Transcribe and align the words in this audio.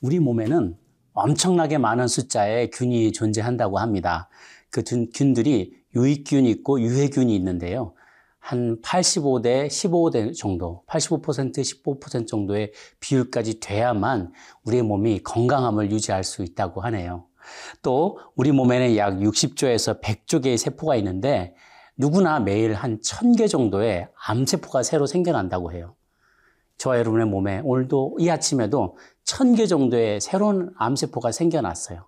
우리 0.00 0.20
몸에는 0.20 0.76
엄청나게 1.12 1.78
많은 1.78 2.06
숫자의 2.06 2.70
균이 2.70 3.12
존재한다고 3.12 3.78
합니다. 3.78 4.28
그 4.70 4.82
균들이 5.12 5.74
유익균이 5.96 6.48
있고 6.50 6.80
유해균이 6.80 7.34
있는데요. 7.34 7.94
한 8.38 8.80
85대 8.80 9.66
15대 9.66 10.36
정도, 10.36 10.84
85% 10.86 11.58
15% 11.58 12.26
정도의 12.26 12.72
비율까지 13.00 13.60
돼야만 13.60 14.32
우리의 14.64 14.84
몸이 14.84 15.22
건강함을 15.22 15.90
유지할 15.90 16.22
수 16.22 16.44
있다고 16.44 16.80
하네요. 16.82 17.26
또 17.82 18.18
우리 18.36 18.52
몸에는 18.52 18.96
약 18.96 19.18
60조에서 19.18 20.00
100조 20.00 20.42
개의 20.44 20.56
세포가 20.56 20.96
있는데 20.96 21.54
누구나 21.96 22.38
매일 22.38 22.74
한 22.74 23.00
1000개 23.00 23.48
정도의 23.50 24.08
암세포가 24.26 24.84
새로 24.84 25.06
생겨난다고 25.06 25.72
해요. 25.72 25.96
저와 26.78 26.98
여러분의 26.98 27.26
몸에 27.26 27.60
오늘도 27.64 28.16
이 28.20 28.30
아침에도 28.30 28.96
1000개 29.24 29.68
정도의 29.68 30.20
새로운 30.20 30.72
암세포가 30.78 31.32
생겨났어요. 31.32 32.06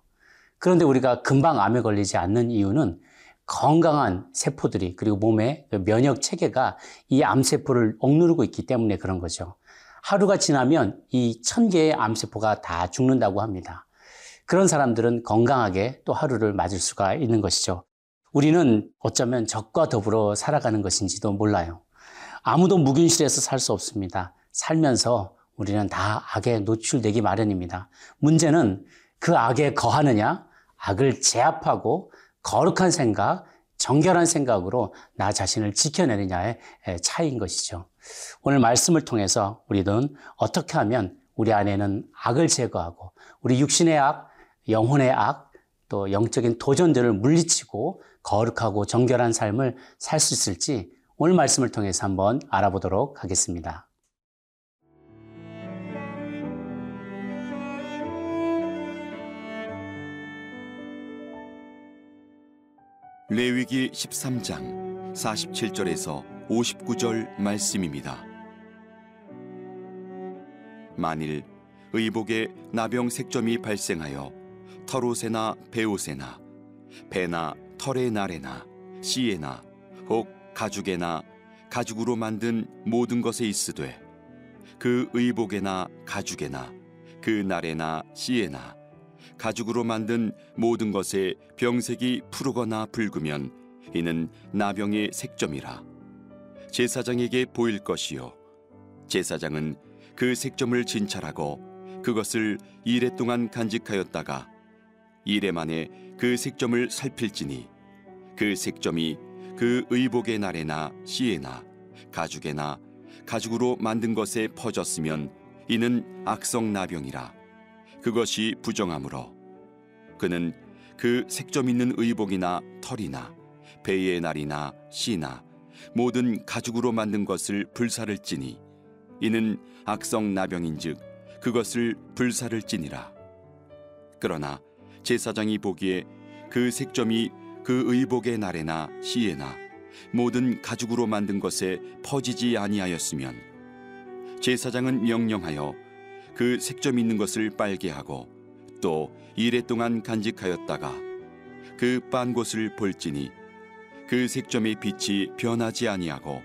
그런데 0.59 0.85
우리가 0.85 1.21
금방 1.23 1.59
암에 1.59 1.81
걸리지 1.81 2.17
않는 2.17 2.51
이유는 2.51 2.99
건강한 3.45 4.27
세포들이 4.33 4.95
그리고 4.95 5.17
몸의 5.17 5.67
그 5.69 5.83
면역 5.83 6.21
체계가 6.21 6.77
이 7.09 7.21
암세포를 7.21 7.97
억누르고 7.99 8.45
있기 8.45 8.65
때문에 8.65 8.97
그런 8.97 9.19
거죠. 9.19 9.55
하루가 10.03 10.37
지나면 10.37 11.01
이 11.09 11.41
천 11.43 11.69
개의 11.69 11.93
암세포가 11.93 12.61
다 12.61 12.87
죽는다고 12.87 13.41
합니다. 13.41 13.85
그런 14.45 14.67
사람들은 14.67 15.23
건강하게 15.23 16.01
또 16.05 16.13
하루를 16.13 16.53
맞을 16.53 16.79
수가 16.79 17.15
있는 17.15 17.41
것이죠. 17.41 17.83
우리는 18.31 18.89
어쩌면 18.99 19.45
적과 19.45 19.89
더불어 19.89 20.35
살아가는 20.35 20.81
것인지도 20.81 21.33
몰라요. 21.33 21.81
아무도 22.43 22.77
무균실에서 22.77 23.41
살 23.41 23.59
수 23.59 23.73
없습니다. 23.73 24.33
살면서 24.51 25.35
우리는 25.55 25.87
다 25.87 26.23
악에 26.33 26.59
노출되기 26.59 27.21
마련입니다. 27.21 27.89
문제는 28.19 28.85
그 29.19 29.37
악에 29.37 29.73
거하느냐, 29.73 30.47
악을 30.77 31.21
제압하고 31.21 32.11
거룩한 32.41 32.89
생각, 32.91 33.45
정결한 33.77 34.25
생각으로 34.25 34.93
나 35.15 35.31
자신을 35.31 35.73
지켜내느냐의 35.73 36.59
차이인 37.01 37.37
것이죠. 37.37 37.87
오늘 38.41 38.59
말씀을 38.59 39.05
통해서 39.05 39.63
우리는 39.67 40.15
어떻게 40.35 40.77
하면 40.77 41.17
우리 41.35 41.53
안에는 41.53 42.05
악을 42.23 42.47
제거하고 42.47 43.11
우리 43.41 43.59
육신의 43.59 43.97
악, 43.97 44.29
영혼의 44.69 45.11
악, 45.11 45.51
또 45.89 46.11
영적인 46.11 46.57
도전들을 46.57 47.11
물리치고 47.13 48.01
거룩하고 48.23 48.85
정결한 48.85 49.33
삶을 49.33 49.75
살 49.99 50.19
수 50.19 50.33
있을지 50.33 50.91
오늘 51.17 51.35
말씀을 51.35 51.69
통해서 51.69 52.05
한번 52.05 52.39
알아보도록 52.49 53.23
하겠습니다. 53.23 53.90
레위기 63.33 63.91
13장 63.91 65.13
47절에서 65.13 66.49
59절 66.49 67.39
말씀입니다. 67.39 68.25
만일 70.97 71.41
의복에 71.93 72.49
나병 72.73 73.07
색점이 73.07 73.59
발생하여 73.59 74.33
털옷에나 74.85 75.55
배옷에나 75.71 76.41
배나 77.09 77.53
털의 77.77 78.11
날에나 78.11 78.65
씨에나 79.01 79.63
혹 80.09 80.27
가죽에나 80.53 81.21
가죽으로 81.69 82.17
만든 82.17 82.67
모든 82.85 83.21
것에 83.21 83.45
있으되 83.45 83.97
그 84.77 85.07
의복에나 85.13 85.87
가죽에나 86.05 86.69
그 87.21 87.29
날에나 87.29 88.03
씨에나 88.13 88.80
가죽으로 89.41 89.83
만든 89.83 90.31
모든 90.55 90.91
것에 90.91 91.33
병색이 91.57 92.21
푸르거나 92.29 92.85
붉으면 92.85 93.51
이는 93.95 94.29
나병의 94.51 95.09
색점이라. 95.11 95.83
제사장에게 96.69 97.45
보일 97.45 97.79
것이요. 97.79 98.33
제사장은 99.07 99.77
그 100.15 100.35
색점을 100.35 100.85
진찰하고 100.85 101.59
그것을 102.03 102.59
이래 102.85 103.15
동안 103.15 103.49
간직하였다가 103.49 104.47
이래 105.25 105.49
만에 105.51 105.89
그 106.19 106.37
색점을 106.37 106.91
살필지니 106.91 107.67
그 108.37 108.55
색점이 108.55 109.17
그 109.57 109.85
의복의 109.89 110.37
날에나 110.37 110.93
시에나 111.03 111.63
가죽에나 112.11 112.79
가죽으로 113.25 113.77
만든 113.79 114.13
것에 114.13 114.49
퍼졌으면 114.49 115.31
이는 115.67 116.23
악성 116.27 116.71
나병이라 116.71 117.40
그것이 118.01 118.55
부정하므로 118.61 119.35
그는 120.17 120.53
그 120.97 121.25
색점 121.27 121.69
있는 121.69 121.93
의복이나 121.97 122.61
털이나 122.81 123.35
배의 123.83 124.21
날이나 124.21 124.73
씨나 124.91 125.43
모든 125.95 126.45
가죽으로 126.45 126.91
만든 126.91 127.25
것을 127.25 127.65
불사를 127.73 128.15
찌니 128.19 128.59
이는 129.19 129.57
악성 129.85 130.33
나병인즉 130.33 130.99
그것을 131.41 131.95
불사를 132.15 132.61
찌니라. 132.61 133.11
그러나 134.19 134.59
제사장이 135.03 135.57
보기에 135.57 136.03
그 136.51 136.69
색점이 136.69 137.31
그 137.63 137.83
의복의 137.87 138.37
날에나 138.37 138.89
시에나 139.01 139.55
모든 140.13 140.61
가죽으로 140.61 141.07
만든 141.07 141.39
것에 141.39 141.79
퍼지지 142.03 142.57
아니하였으면 142.57 143.35
제사장은 144.41 145.03
명령하여 145.03 145.73
그 146.35 146.59
색점 146.59 146.99
있는 146.99 147.17
것을 147.17 147.49
빨게 147.49 147.89
하고 147.89 148.27
또 148.81 149.15
이래 149.35 149.61
동안 149.61 150.01
간직하였다가 150.01 151.11
그 151.77 151.99
빤 152.11 152.33
곳을 152.33 152.75
볼지니 152.75 153.31
그 154.07 154.27
색점의 154.27 154.75
빛이 154.79 155.35
변하지 155.37 155.87
아니하고 155.87 156.41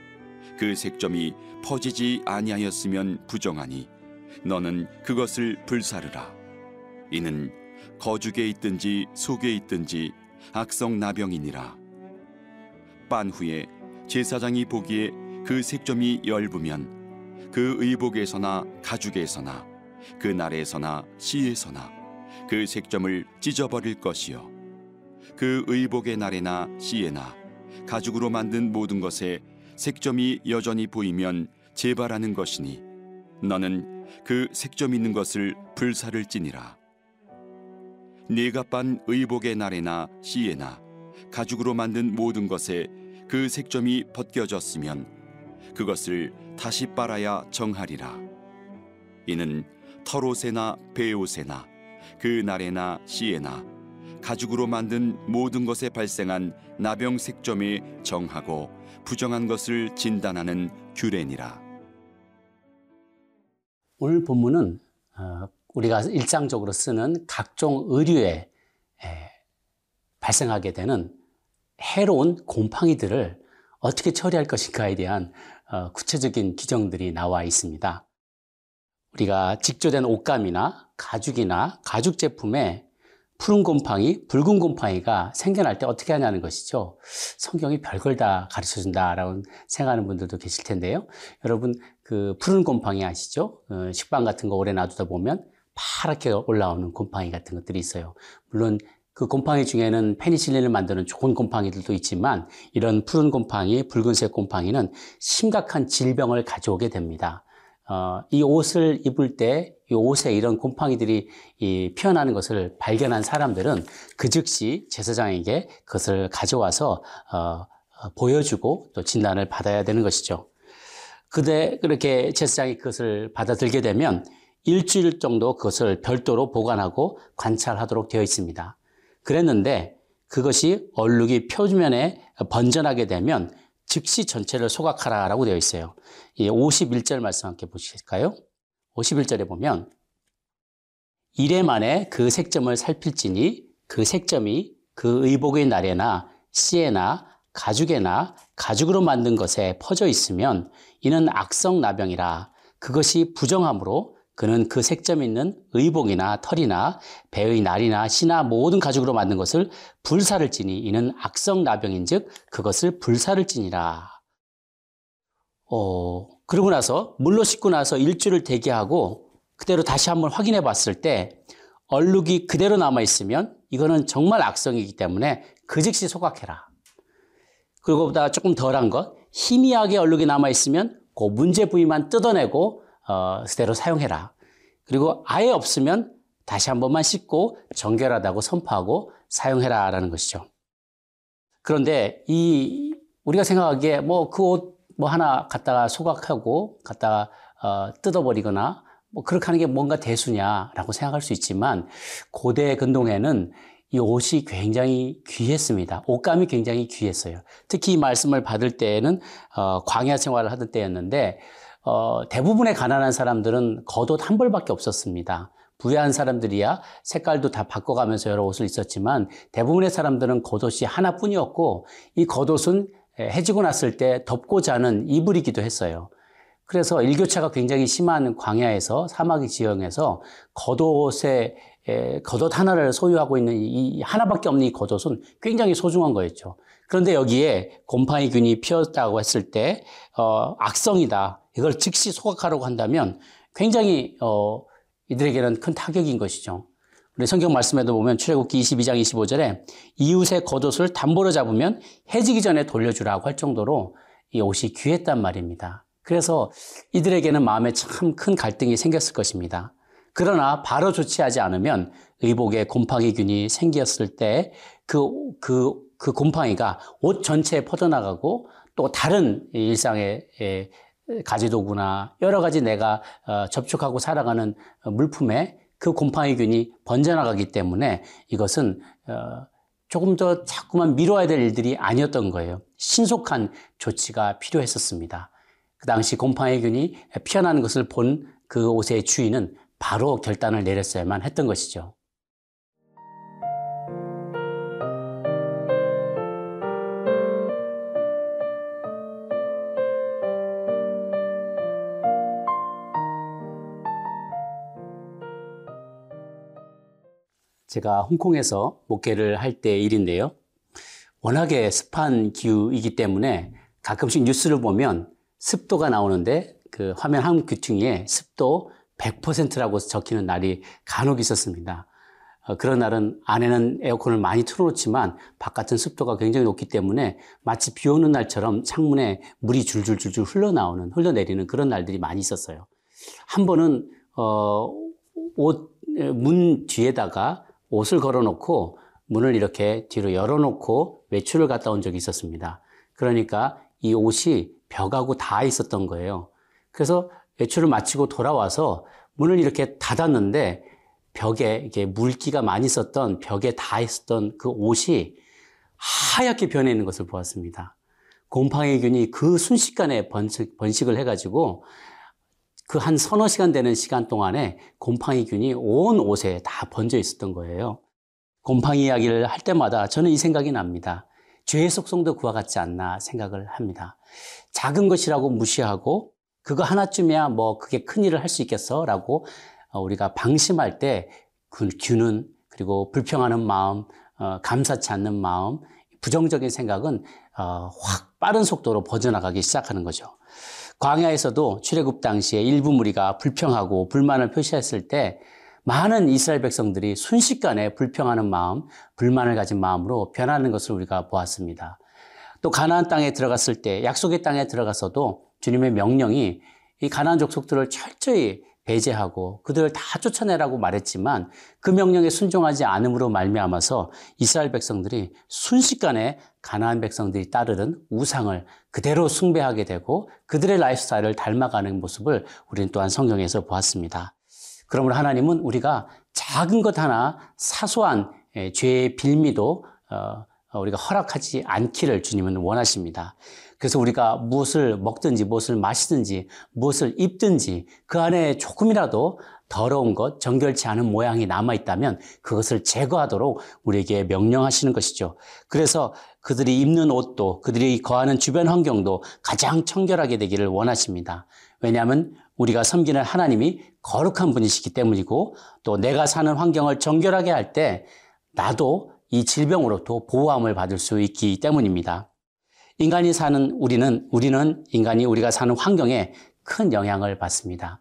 그 0.59 0.75
색점이 0.75 1.35
퍼지지 1.63 2.23
아니하였으면 2.25 3.27
부정하니 3.27 3.89
너는 4.45 4.87
그것을 5.05 5.59
불사르라. 5.67 6.35
이는 7.11 7.53
거죽에 7.99 8.49
있든지 8.49 9.07
속에 9.15 9.55
있든지 9.57 10.13
악성 10.53 10.99
나병이니라. 10.99 11.77
빤 13.11 13.29
후에 13.29 13.67
제사장이 14.07 14.65
보기에 14.65 15.11
그 15.45 15.63
색점이 15.63 16.23
엷으면 16.25 17.51
그 17.53 17.77
의복에서나 17.79 18.65
가죽에서나 18.83 19.76
그 20.19 20.29
날에서나 20.29 21.05
시에서나 21.19 21.91
그 22.49 22.67
색점을 22.67 23.25
찢어버릴 23.41 24.01
것이요. 24.01 24.51
그 25.37 25.65
의복의 25.67 26.17
날에나 26.17 26.69
시에나 26.79 27.35
가죽으로 27.87 28.31
만든 28.31 28.73
모든 28.73 29.01
것에 29.01 29.41
색점이 29.77 30.41
여전히 30.49 30.87
보이면 30.87 31.49
재발하는 31.75 32.35
것이니 32.35 32.83
너는 33.43 34.07
그 34.25 34.49
색점 34.53 34.95
있는 34.95 35.13
것을 35.13 35.55
불사를 35.75 36.25
찌니라. 36.25 36.77
네가 38.29 38.65
빤 38.65 39.01
의복의 39.07 39.57
날에나 39.57 40.09
시에나 40.23 40.81
가죽으로 41.31 41.75
만든 41.75 42.15
모든 42.15 42.49
것에 42.49 42.89
그 43.29 43.49
색점이 43.49 44.05
벗겨졌으면 44.15 45.07
그것을 45.75 46.33
다시 46.59 46.87
빨아야 46.87 47.45
정하리라. 47.51 48.19
이는 49.27 49.65
털옷에나 50.07 50.77
배옷에나 50.95 51.67
그 52.19 52.27
날에나 52.45 53.01
시에나 53.05 53.65
가죽으로 54.23 54.67
만든 54.67 55.19
모든 55.31 55.67
것에 55.67 55.89
발생한 55.89 56.57
나병 56.79 57.19
색점에 57.19 57.81
정하고 58.03 58.71
부정한 59.05 59.47
것을 59.47 59.95
진단하는 59.95 60.71
규례니라. 60.95 61.61
오늘 63.99 64.25
본문은 64.25 64.81
어, 65.19 65.49
우리가 65.75 66.03
일상적으로 66.03 66.73
쓰는 66.73 67.27
각종 67.27 67.85
의류에 67.89 68.51
발생하게 70.21 70.73
되는 70.73 71.15
해로운 71.81 72.45
곰팡이들을 72.47 73.39
어떻게 73.79 74.13
처리할 74.13 74.47
것인가에 74.47 74.95
대한 74.97 75.33
어, 75.71 75.93
구체적인 75.93 76.57
규정들이 76.57 77.13
나와 77.13 77.45
있습니다. 77.45 78.06
우리가 79.17 79.57
직조된 79.57 80.05
옷감이나 80.05 80.89
가죽이나 80.97 81.81
가죽 81.85 82.19
제품에 82.19 82.85
푸른 83.39 83.63
곰팡이, 83.63 84.27
붉은 84.29 84.59
곰팡이가 84.59 85.33
생겨날 85.35 85.79
때 85.79 85.85
어떻게 85.85 86.13
하냐는 86.15 86.41
것이죠. 86.41 86.99
성경이 87.37 87.83
별걸 87.83 88.17
다 88.17 88.49
가르쳐 88.51 88.81
준다라고 88.81 89.43
생각하는 89.69 90.07
분들도 90.07 90.39
계실 90.39 90.65
텐데요. 90.65 91.07
여러분, 91.45 91.75
그 92.03 92.37
푸른 92.41 92.65
곰팡이 92.65 93.05
아시죠? 93.05 93.61
어, 93.69 93.93
식빵 93.93 94.25
같은 94.25 94.49
거 94.49 94.57
오래 94.57 94.73
놔두다 94.73 95.05
보면 95.05 95.45
파랗게 95.75 96.33
올라오는 96.47 96.93
곰팡이 96.93 97.31
같은 97.31 97.59
것들이 97.59 97.79
있어요. 97.79 98.15
물론 98.51 98.79
그 99.13 99.27
곰팡이 99.27 99.67
중에는 99.67 100.17
페니실린을 100.19 100.71
만드는 100.71 101.05
좋은 101.07 101.35
곰팡이들도 101.35 101.93
있지만 101.95 102.49
이런 102.73 103.05
푸른 103.05 103.31
곰팡이, 103.31 103.87
붉은색 103.87 104.33
곰팡이는 104.33 104.93
심각한 105.21 105.87
질병을 105.87 106.45
가져오게 106.45 106.89
됩니다. 106.89 107.45
어, 107.89 108.23
이 108.31 108.43
옷을 108.43 109.03
입을 109.05 109.37
때 109.37 109.77
이 109.91 109.95
옷에 109.95 110.35
이런 110.35 110.59
곰팡이들이 110.59 111.29
이 111.59 111.93
피어나는 111.95 112.33
것을 112.33 112.77
발견한 112.79 113.23
사람들은 113.23 113.87
그 114.17 114.29
즉시 114.29 114.87
제사장에게 114.91 115.69
그것을 115.85 116.29
가져와서 116.31 117.03
어, 117.33 117.39
어, 117.39 118.11
보여주고 118.17 118.91
또 118.95 119.05
진단을 119.05 119.49
받아야 119.49 119.85
되는 119.85 120.03
것이죠. 120.03 120.49
그대 121.29 121.79
그렇게 121.81 122.33
제사장이 122.33 122.79
그것을 122.79 123.33
받아들게 123.33 123.81
되면 123.81 124.25
일주일 124.65 125.21
정도 125.21 125.55
그것을 125.55 126.01
별도로 126.01 126.51
보관하고 126.51 127.19
관찰하도록 127.37 128.09
되어 128.09 128.23
있습니다. 128.23 128.77
그랬는데 129.23 129.97
그것이 130.27 130.89
얼룩이 130.95 131.47
표면에 131.47 132.21
번져나게 132.51 133.07
되면 133.07 133.55
즉시 133.87 134.25
전체를 134.25 134.69
소각하라라고 134.69 135.45
되어 135.45 135.57
있어요. 135.57 135.95
이 136.35 136.49
51절 136.49 137.21
말씀 137.21 137.49
함께 137.49 137.67
보실까요? 137.67 138.35
51절에 138.97 139.49
보면 139.49 139.91
이래 141.39 141.63
만에 141.63 142.09
그 142.11 142.31
색점을 142.31 142.75
살필지니 142.77 143.65
그 143.87 144.05
색점이 144.05 144.75
그 144.95 145.27
의복의 145.27 145.67
날에나 145.67 146.29
씨에나 146.53 147.27
가죽에나 147.53 148.35
가죽으로 148.55 149.03
만든 149.03 149.37
것에 149.37 149.79
퍼져 149.81 150.07
있으면 150.07 150.71
이는 151.01 151.29
악성 151.31 151.81
나병이라 151.81 152.51
그것이 152.79 153.33
부정함으로 153.35 154.16
그는 154.37 154.69
그 154.69 154.83
색점 154.83 155.23
있는 155.23 155.59
의복이나 155.73 156.43
털이나 156.43 157.01
배의 157.31 157.63
날이나 157.63 158.07
씨나 158.07 158.43
모든 158.43 158.79
가죽으로 158.79 159.15
만든 159.15 159.39
것을 159.39 159.71
불사를 160.03 160.49
지니 160.51 160.79
이는 160.79 161.13
악성 161.19 161.65
나병인즉 161.65 162.29
그것을 162.51 162.99
불사를 162.99 163.45
지니라. 163.47 164.11
어, 165.71 166.29
그러고 166.47 166.71
나서 166.71 167.17
물로 167.19 167.45
씻고 167.45 167.71
나서 167.71 167.97
일주일을 167.97 168.45
대기하고 168.45 169.31
그대로 169.57 169.83
다시 169.83 170.11
한번 170.11 170.31
확인해 170.31 170.61
봤을 170.61 171.01
때 171.01 171.41
얼룩이 171.89 172.47
그대로 172.47 172.77
남아 172.77 173.01
있으면 173.01 173.57
이거는 173.71 174.07
정말 174.07 174.43
악성이기 174.43 174.97
때문에 174.97 175.45
그 175.67 175.81
즉시 175.81 176.09
소각해라. 176.09 176.67
그리고 177.83 178.07
보다 178.07 178.31
조금 178.31 178.55
덜한 178.55 178.91
것, 178.91 179.15
희미하게 179.33 179.97
얼룩이 179.97 180.27
남아 180.27 180.51
있으면 180.51 181.01
그 181.15 181.25
문제 181.25 181.67
부위만 181.67 182.11
뜯어내고 182.11 182.83
어, 183.09 183.45
그대로 183.47 183.75
사용해라. 183.75 184.33
그리고 184.85 185.25
아예 185.27 185.51
없으면 185.51 186.13
다시 186.45 186.71
한 186.71 186.81
번만 186.81 187.03
씻고 187.03 187.59
정결하다고 187.75 188.41
선포하고 188.41 189.13
사용해라라는 189.29 190.11
것이죠. 190.11 190.47
그런데 191.63 192.23
이 192.29 192.95
우리가 193.25 193.45
생각하기에 193.45 194.01
뭐 194.01 194.31
그 194.31 194.43
옷 194.45 194.77
뭐 194.99 195.09
하나 195.11 195.47
갖다가 195.49 195.89
소각하고 195.89 196.79
갖다가 196.85 197.31
어, 197.63 197.93
뜯어버리거나 198.03 198.83
뭐 199.11 199.25
그렇게 199.25 199.47
하는 199.47 199.59
게 199.59 199.67
뭔가 199.67 199.97
대수냐라고 199.97 200.93
생각할 200.93 201.21
수 201.21 201.33
있지만 201.33 201.87
고대 202.31 202.77
근동에는 202.77 203.53
이 203.91 203.99
옷이 203.99 204.45
굉장히 204.47 205.23
귀했습니다. 205.29 206.05
옷감이 206.07 206.47
굉장히 206.47 206.89
귀했어요. 206.89 207.43
특히 207.69 207.93
이 207.93 207.97
말씀을 207.97 208.43
받을 208.43 208.77
때에는 208.77 209.21
어, 209.55 209.85
광야 209.85 210.17
생활을 210.17 210.51
하던 210.53 210.71
때였는데 210.73 211.39
어, 211.87 212.29
대부분의 212.29 212.75
가난한 212.75 213.13
사람들은 213.13 213.85
겉옷 213.87 214.29
한 214.29 214.39
벌밖에 214.39 214.73
없었습니다. 214.73 215.53
부유한 215.79 216.11
사람들이야 216.11 216.83
색깔도 217.05 217.53
다 217.53 217.69
바꿔가면서 217.69 218.29
여러 218.29 218.45
옷을 218.45 218.67
입었지만 218.67 219.29
대부분의 219.53 219.91
사람들은 219.91 220.43
겉옷이 220.43 220.85
하나뿐이었고 220.85 221.87
이 222.17 222.27
겉옷은 222.27 222.89
해지고 223.21 223.63
났을 223.63 223.97
때 223.97 224.25
덮고 224.27 224.63
자는 224.63 225.09
이불이기도 225.09 225.63
했어요. 225.63 226.11
그래서 226.65 227.03
일교차가 227.03 227.53
굉장히 227.53 227.87
심한 227.87 228.37
광야에서 228.37 229.07
사막의 229.07 229.49
지형에서 229.49 230.23
겉옷에 230.55 231.55
겉옷 232.25 232.59
하나를 232.59 232.93
소유하고 232.93 233.39
있는 233.39 233.55
이 233.55 234.03
하나밖에 234.03 234.49
없는 234.49 234.67
이 234.67 234.73
겉옷은 234.73 235.23
굉장히 235.41 235.73
소중한 235.77 236.15
거였죠. 236.15 236.57
그런데 236.89 237.15
여기에 237.15 237.83
곰팡이균이 237.87 238.61
피었다고 238.61 239.21
했을 239.21 239.53
때 239.53 239.85
어, 240.17 240.57
악성이다. 240.59 241.46
이걸 241.57 241.79
즉시 241.79 242.13
소각하려고 242.13 242.65
한다면 242.65 243.19
굉장히 243.55 244.17
어, 244.21 244.63
이들에게는 245.09 245.61
큰 245.61 245.75
타격인 245.75 246.19
것이죠. 246.19 246.67
우리 247.19 247.27
성경 247.27 247.53
말씀에도 247.53 247.95
보면 247.95 248.19
출애굽기 248.19 248.61
22장 248.61 249.01
25절에 249.01 249.63
이웃의 249.97 250.45
겉옷을 250.45 250.91
담보로 250.91 251.31
잡으면 251.31 251.81
해지기 252.13 252.43
전에 252.43 252.67
돌려주라고 252.67 253.27
할 253.27 253.37
정도로 253.37 253.97
이 254.33 254.41
옷이 254.41 254.73
귀했단 254.77 255.23
말입니다. 255.23 255.87
그래서 256.03 256.51
이들에게는 256.93 257.43
마음에 257.43 257.73
참 257.73 258.15
큰 258.15 258.35
갈등이 258.37 258.77
생겼을 258.77 259.15
것입니다. 259.15 259.73
그러나 260.13 260.63
바로 260.63 260.93
조치하지 260.93 261.41
않으면 261.41 261.91
의복에 262.23 262.65
곰팡이균이 262.65 263.49
생겼을 263.49 264.17
때 264.17 264.53
그, 264.87 265.11
그, 265.41 265.75
그 265.99 266.13
곰팡이가 266.13 266.79
옷 267.01 267.23
전체에 267.23 267.65
퍼져나가고 267.65 268.49
또 268.75 268.93
다른 268.93 269.47
일상의 269.53 270.27
가지도구나 271.25 272.17
여러 272.23 272.41
가지 272.41 272.61
내가 272.61 273.03
어, 273.27 273.47
접촉하고 273.49 273.99
살아가는 273.99 274.55
물품에 274.85 275.59
그 275.79 275.93
곰팡이균이 275.93 276.73
번져나가기 276.85 277.53
때문에 277.53 278.03
이것은 278.29 278.81
어, 279.09 279.47
조금 279.89 280.17
더 280.17 280.45
자꾸만 280.45 280.97
미뤄야 280.97 281.27
될 281.27 281.41
일들이 281.41 281.77
아니었던 281.77 282.31
거예요. 282.31 282.61
신속한 282.77 283.53
조치가 283.79 284.39
필요했었습니다. 284.39 285.31
그 285.79 285.87
당시 285.87 286.17
곰팡이균이 286.17 286.97
피어나는 287.25 287.63
것을 287.63 287.89
본 287.89 288.37
그 288.49 288.71
옷의 288.71 289.05
주인은 289.05 289.57
바로 289.79 290.17
결단을 290.17 290.65
내렸어야만 290.65 291.23
했던 291.23 291.47
것이죠. 291.47 291.95
제가 307.67 308.03
홍콩에서 308.03 308.81
목회를 308.87 309.37
할 309.37 309.61
때 309.61 309.79
일인데요. 309.79 310.33
워낙에 311.21 311.71
습한 311.71 312.33
기후이기 312.33 312.95
때문에 312.95 313.53
가끔씩 313.83 314.23
뉴스를 314.25 314.61
보면 314.61 315.11
습도가 315.39 315.91
나오는데 315.91 316.57
그 316.71 316.93
화면 316.97 317.23
한 317.23 317.47
귀퉁이에 317.47 318.05
습도 318.07 318.71
100%라고 318.99 319.79
적히는 319.79 320.27
날이 320.27 320.63
간혹 320.85 321.21
있었습니다. 321.21 321.87
어, 322.47 322.57
그런 322.57 322.79
날은 322.79 323.21
안에는 323.25 323.81
에어컨을 323.83 324.19
많이 324.19 324.45
틀어놓지만 324.45 325.17
바깥은 325.39 325.77
습도가 325.79 326.17
굉장히 326.17 326.45
높기 326.45 326.69
때문에 326.69 327.19
마치 327.43 327.75
비 327.75 327.89
오는 327.89 328.13
날처럼 328.13 328.63
창문에 328.63 329.21
물이 329.41 329.65
줄줄줄줄 329.65 330.25
흘러나오는, 330.25 330.93
흘러내리는 330.93 331.47
그런 331.47 331.69
날들이 331.69 331.99
많이 331.99 332.21
있었어요. 332.21 332.67
한 333.27 333.47
번은, 333.47 333.89
어, 334.17 334.71
옷, 335.37 335.75
문 336.15 336.67
뒤에다가 336.67 337.46
옷을 337.71 338.01
걸어놓고 338.01 338.79
문을 339.07 339.35
이렇게 339.35 339.87
뒤로 339.89 340.13
열어놓고 340.13 341.05
외출을 341.11 341.49
갔다 341.49 341.71
온 341.71 341.81
적이 341.81 341.97
있었습니다. 341.99 342.61
그러니까 342.95 343.61
이 343.81 343.95
옷이 343.95 344.51
벽하고 344.69 345.15
닿아 345.15 345.45
있었던 345.45 345.87
거예요. 345.87 346.31
그래서 346.73 347.11
외출을 347.39 347.69
마치고 347.69 348.09
돌아와서 348.09 348.85
문을 349.15 349.39
이렇게 349.39 349.79
닫았는데 349.79 350.65
벽에 351.13 351.63
이게 351.65 351.87
물기가 351.87 352.43
많이 352.43 352.67
있었던 352.67 353.21
벽에 353.21 353.53
닿아 353.53 353.81
있었던 353.81 354.37
그 354.39 354.49
옷이 354.49 355.17
하얗게 355.77 356.49
변해 356.49 356.71
있는 356.71 356.85
것을 356.85 357.07
보았습니다. 357.07 357.77
곰팡이균이 358.29 359.11
그 359.11 359.39
순식간에 359.39 360.09
번식, 360.09 360.57
번식을 360.59 360.97
해가지고 360.99 361.65
그 362.69 362.79
한 362.79 362.97
서너 362.97 363.29
시간 363.29 363.53
되는 363.53 363.75
시간 363.75 364.09
동안에 364.09 364.59
곰팡이균이 364.79 365.55
온 365.55 366.01
옷에 366.01 366.41
다 366.45 366.69
번져 366.71 366.99
있었던 366.99 367.33
거예요. 367.33 367.81
곰팡이 368.43 368.85
이야기를 368.85 369.27
할 369.27 369.41
때마다 369.41 369.87
저는 369.87 370.11
이 370.11 370.17
생각이 370.17 370.53
납니다. 370.53 371.07
죄의 371.47 371.71
속성도 371.71 372.15
그와 372.17 372.33
같지 372.33 372.59
않나 372.59 372.99
생각을 373.01 373.47
합니다. 373.47 373.97
작은 374.53 374.89
것이라고 374.89 375.31
무시하고 375.31 376.13
그거 376.43 376.63
하나쯤이야 376.65 377.29
뭐 377.31 377.59
그게 377.59 377.85
큰 377.85 378.05
일을 378.05 378.21
할 378.21 378.29
수 378.29 378.43
있겠어? 378.43 378.85
라고 378.85 379.27
어, 379.71 379.81
우리가 379.81 380.15
방심할 380.15 380.79
때 380.79 381.09
그 381.49 381.69
균은 381.81 382.27
그리고 382.49 382.91
불평하는 382.91 383.41
마음, 383.41 383.85
어, 384.19 384.41
감사치 384.43 384.93
않는 384.93 385.15
마음, 385.15 385.61
부정적인 386.01 386.51
생각은 386.51 387.03
어, 387.39 387.69
확 387.81 388.19
빠른 388.19 388.45
속도로 388.45 388.85
퍼져나가기 388.85 389.41
시작하는 389.43 389.85
거죠. 389.85 390.16
광야에서도 390.79 391.61
출애굽 391.63 392.01
당시에 392.01 392.43
일부 392.43 392.73
무리가 392.73 393.17
불평하고 393.19 393.89
불만을 393.89 394.31
표시했을 394.31 394.89
때 394.89 395.19
많은 395.65 396.09
이스라엘 396.09 396.43
백성들이 396.43 396.95
순식간에 396.95 397.75
불평하는 397.75 398.29
마음, 398.29 398.63
불만을 398.97 399.35
가진 399.35 399.59
마음으로 399.59 400.13
변하는 400.13 400.53
것을 400.53 400.75
우리가 400.75 401.09
보았습니다. 401.09 401.79
또 402.41 402.51
가나안 402.51 402.89
땅에 402.89 403.13
들어갔을 403.13 403.63
때 403.63 403.83
약속의 403.83 404.23
땅에 404.23 404.47
들어가서도 404.47 405.25
주님의 405.41 405.73
명령이 405.73 406.41
이 406.83 406.89
가나안 406.89 407.19
족속들을 407.19 407.71
철저히 407.71 408.43
배제하고 408.67 409.43
그들을 409.43 409.73
다 409.73 409.99
쫓아내라고 409.99 410.59
말했지만 410.59 411.31
그 411.61 411.71
명령에 411.71 412.11
순종하지 412.11 412.65
않음으로 412.65 413.09
말미암아서 413.09 413.91
이스라엘 414.19 414.53
백성들이 414.53 415.15
순식간에 415.29 416.19
가나안 416.43 416.81
백성들이 416.81 417.31
따르는 417.31 417.81
우상을 417.91 418.45
그대로 418.71 419.09
숭배하게 419.09 419.65
되고 419.65 420.11
그들의 420.27 420.59
라이프스타일을 420.59 421.15
닮아가는 421.15 421.81
모습을 421.81 422.27
우리는 422.51 422.71
또한 422.73 422.89
성경에서 422.89 423.47
보았습니다. 423.47 424.15
그러므로 424.67 424.97
하나님은 424.97 425.39
우리가 425.39 425.87
작은 426.13 426.63
것 426.63 426.79
하나 426.79 427.19
사소한 427.37 428.11
예, 428.35 428.53
죄의 428.53 428.97
빌미도 428.97 429.65
어, 429.91 430.27
우리가 430.59 430.77
허락하지 430.77 431.45
않기를 431.47 432.03
주님은 432.03 432.37
원하십니다. 432.37 433.15
그래서 433.59 433.79
우리가 433.79 434.17
무엇을 434.17 434.79
먹든지 434.79 435.25
무엇을 435.25 435.57
마시든지 435.57 436.29
무엇을 436.53 436.95
입든지 436.99 437.67
그 437.87 438.01
안에 438.01 438.37
조금이라도 438.39 439.19
더러운 439.49 439.95
것, 439.95 440.21
정결치 440.21 440.67
않은 440.69 440.91
모양이 440.91 441.27
남아 441.27 441.55
있다면 441.55 442.01
그것을 442.23 442.65
제거하도록 442.65 443.41
우리에게 443.63 444.05
명령하시는 444.05 444.73
것이죠. 444.73 445.17
그래서 445.49 445.95
그들이 446.21 446.61
입는 446.61 446.91
옷도 446.91 447.41
그들이 447.41 447.81
거하는 447.81 448.19
주변 448.19 448.49
환경도 448.49 449.05
가장 449.23 449.65
청결하게 449.65 450.19
되기를 450.19 450.49
원하십니다. 450.49 451.27
왜냐하면 451.61 452.15
우리가 452.37 452.65
섬기는 452.65 453.01
하나님이 453.03 453.61
거룩한 453.83 454.33
분이시기 454.35 454.71
때문이고 454.71 455.37
또 455.63 455.77
내가 455.77 456.07
사는 456.07 456.35
환경을 456.35 456.81
정결하게 456.81 457.31
할 457.31 457.53
때 457.53 457.87
나도 458.33 458.91
이 459.11 459.25
질병으로부터 459.25 460.05
보호함을 460.07 460.55
받을 460.55 460.79
수 460.79 461.01
있기 461.01 461.39
때문입니다. 461.41 462.11
인간이 462.79 463.13
사는 463.13 463.51
우리는, 463.53 464.07
우리는 464.11 464.65
인간이 464.71 465.07
우리가 465.07 465.31
사는 465.31 465.57
환경에 465.57 466.13
큰 466.43 466.73
영향을 466.73 467.19
받습니다. 467.19 467.81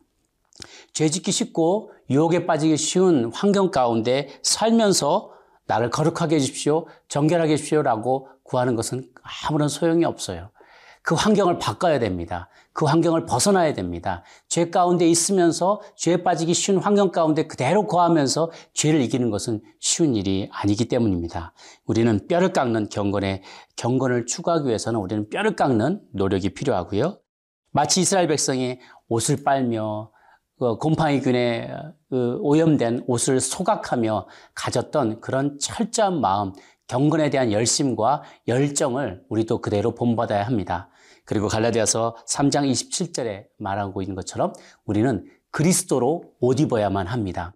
죄 0.94 1.10
짓기 1.10 1.32
쉽고 1.32 1.92
유혹에 2.10 2.46
빠지기 2.46 2.78
쉬운 2.78 3.32
환경 3.34 3.72
가운데 3.72 4.30
살면서 4.42 5.32
나를 5.68 5.90
거룩하게 5.90 6.36
해주십시오, 6.36 6.86
정결하게 7.10 7.54
해주십시오라고 7.54 8.30
구하는 8.44 8.76
것은 8.76 9.10
아무런 9.50 9.68
소용이 9.68 10.06
없어요. 10.06 10.52
그 11.06 11.14
환경을 11.14 11.60
바꿔야 11.60 12.00
됩니다. 12.00 12.50
그 12.74 12.86
환경을 12.86 13.28
벗어나야 13.28 13.74
됩니다. 13.74 14.24
죄 14.48 14.72
가운데 14.72 15.08
있으면서 15.08 15.80
죄에 15.96 16.24
빠지기 16.24 16.56
쉬운 16.56 16.80
환경 16.80 17.12
가운데 17.12 17.46
그대로 17.46 17.86
거하면서 17.86 18.52
죄를 18.74 19.02
이기는 19.02 19.30
것은 19.30 19.62
쉬운 19.80 20.16
일이 20.16 20.50
아니기 20.52 20.86
때문입니다. 20.86 21.54
우리는 21.86 22.28
뼈를 22.28 22.54
깎는 22.54 22.90
경건에 22.90 23.44
경건을 23.76 24.26
추구하기 24.26 24.68
위해서는 24.68 25.00
우리는 25.00 25.30
뼈를 25.30 25.56
깎는 25.56 26.02
노력이 26.12 26.56
필요하고요. 26.56 27.20
마치 27.72 28.02
이스라엘 28.02 28.28
백성이 28.28 28.80
옷을 29.08 29.44
빨며 29.44 30.10
그 30.58 30.78
곰팡이균에 30.78 31.70
그 32.10 32.40
오염된 32.42 33.04
옷을 33.06 33.40
소각하며 33.42 34.28
가졌던 34.56 35.22
그런 35.22 35.60
철저한 35.60 36.20
마음, 36.20 36.54
경건에 36.88 37.30
대한 37.30 37.52
열심과 37.52 38.24
열정을 38.48 39.24
우리도 39.30 39.62
그대로 39.62 39.94
본받아야 39.94 40.44
합니다. 40.44 40.90
그리고 41.26 41.48
갈라디아서 41.48 42.16
3장 42.28 42.70
27절에 42.72 43.48
말하고 43.58 44.02
있는 44.02 44.16
것처럼 44.16 44.54
우리는 44.86 45.26
그리스도로 45.52 46.34
옷 46.40 46.60
입어야만 46.60 47.08
합니다. 47.08 47.54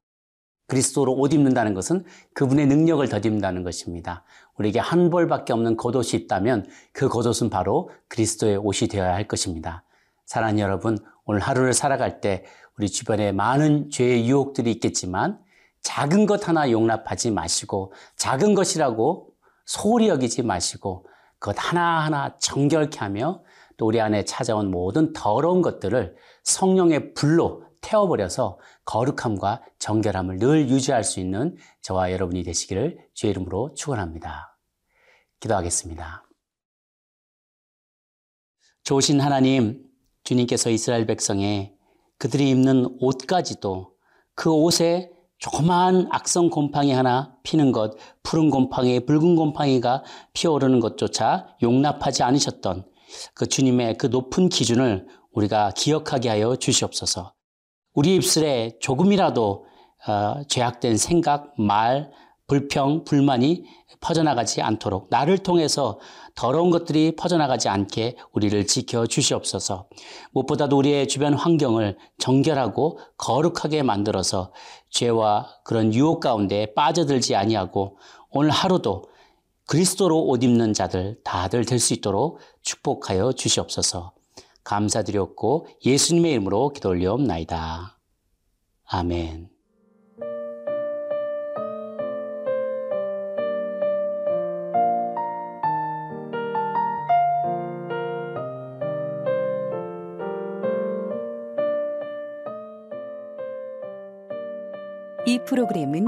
그리스도로 0.68 1.14
옷 1.16 1.34
입는다는 1.34 1.74
것은 1.74 2.06
그분의 2.34 2.68
능력을 2.68 3.08
덧입는다는 3.10 3.64
것입니다. 3.64 4.24
우리에게 4.58 4.80
한 4.80 5.10
벌밖에 5.10 5.52
없는 5.54 5.78
겉옷이 5.78 6.22
있다면 6.24 6.68
그 6.94 7.10
겉옷은 7.10 7.50
바로 7.50 7.90
그리스도의 8.08 8.58
옷이 8.58 8.88
되어야 8.90 9.14
할 9.14 9.28
것입니다. 9.28 9.84
사랑하는 10.26 10.60
여러분, 10.60 10.98
오늘 11.26 11.42
하루를 11.42 11.74
살아갈 11.74 12.22
때 12.22 12.46
우리 12.78 12.88
주변에 12.88 13.32
많은 13.32 13.90
죄의 13.90 14.30
유혹들이 14.30 14.72
있겠지만 14.74 15.40
작은 15.82 16.26
것 16.26 16.48
하나 16.48 16.72
용납하지 16.72 17.32
마시고 17.32 17.94
작은 18.16 18.54
것이라고 18.54 19.30
소홀히 19.66 20.08
여기지 20.08 20.44
마시고 20.44 21.06
그것 21.40 21.56
하나하나 21.58 22.38
정결케 22.38 23.00
하며 23.00 23.42
또 23.80 23.86
우리 23.86 24.02
안에 24.02 24.26
찾아온 24.26 24.72
모든 24.72 25.14
더러운 25.14 25.62
것들을 25.62 26.14
성령의 26.44 27.14
불로 27.14 27.64
태워버려서 27.82 28.60
거룩함과 28.84 29.64
정결함을 29.80 30.38
늘 30.38 30.68
유지할 30.68 31.06
수 31.06 31.22
있는 31.22 31.56
저와 31.82 32.12
여러분이 32.12 32.44
되시기를 32.44 32.98
주의 33.14 33.32
이름으로 33.32 33.74
축원합니다. 33.76 34.58
기도하겠습니다. 35.40 36.26
좋으신 38.84 39.22
하나님, 39.22 39.86
주님께서 40.26 40.70
이스라엘 40.72 41.06
백성에 41.06 41.74
그들이 42.18 42.50
입는 42.50 42.98
옷까지도 43.00 43.94
그 44.36 44.52
옷에 44.52 45.10
조그마한 45.38 46.10
악성 46.12 46.50
곰팡이 46.50 46.92
하나 46.92 47.34
피는 47.44 47.72
것, 47.72 47.94
푸른 48.24 48.50
곰팡이, 48.50 49.06
붉은 49.06 49.38
곰팡이가 49.38 50.04
피어오르는 50.34 50.82
것조차 50.82 51.56
용납하지 51.64 52.24
않으셨던 52.24 52.84
그 53.34 53.48
주님의 53.48 53.98
그 53.98 54.08
높은 54.08 54.50
기준을 54.50 55.08
우리가 55.32 55.72
기억하게 55.76 56.30
하여 56.30 56.56
주시옵소서. 56.56 57.34
우리 57.94 58.16
입술에 58.16 58.78
조금이라도 58.80 59.66
어, 60.08 60.44
죄악된 60.48 60.98
생각, 60.98 61.54
말, 61.60 62.12
불평, 62.48 63.04
불만이 63.04 63.66
퍼져나가지 64.02 64.62
않도록 64.62 65.08
나를 65.10 65.38
통해서 65.38 66.00
더러운 66.36 66.72
것들이 66.72 67.16
퍼져나가지 67.16 67.70
않게 67.70 68.16
우리를 68.32 68.66
지켜 68.66 69.06
주시옵소서. 69.06 69.88
무엇보다도 70.32 70.78
우리의 70.78 71.08
주변 71.08 71.34
환경을 71.34 71.98
정결하고 72.18 73.00
거룩하게 73.18 73.84
만들어서 73.84 74.52
죄와 74.90 75.48
그런 75.64 75.94
유혹 75.94 76.22
가운데 76.22 76.74
빠져들지 76.74 77.36
아니하고 77.36 77.98
오늘 78.32 78.50
하루도 78.50 79.06
그리스도로 79.70 80.26
옷 80.26 80.44
입는 80.44 80.74
자들 80.74 81.20
다들 81.24 81.64
될 81.64 81.78
수 81.78 81.94
있도록 81.94 82.40
축복하여 82.64 83.34
주시옵소서. 83.34 84.16
감사드렸고 84.64 85.68
예수님의 85.86 86.32
이름으로 86.32 86.70
기도 86.70 86.90
올려옵나이다. 86.90 88.00
아멘. 88.86 89.50
이 105.28 105.40
프로그램은 105.46 106.08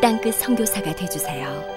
땅끝 0.00 0.34
성교사가 0.34 0.94
되주세요 0.94 1.75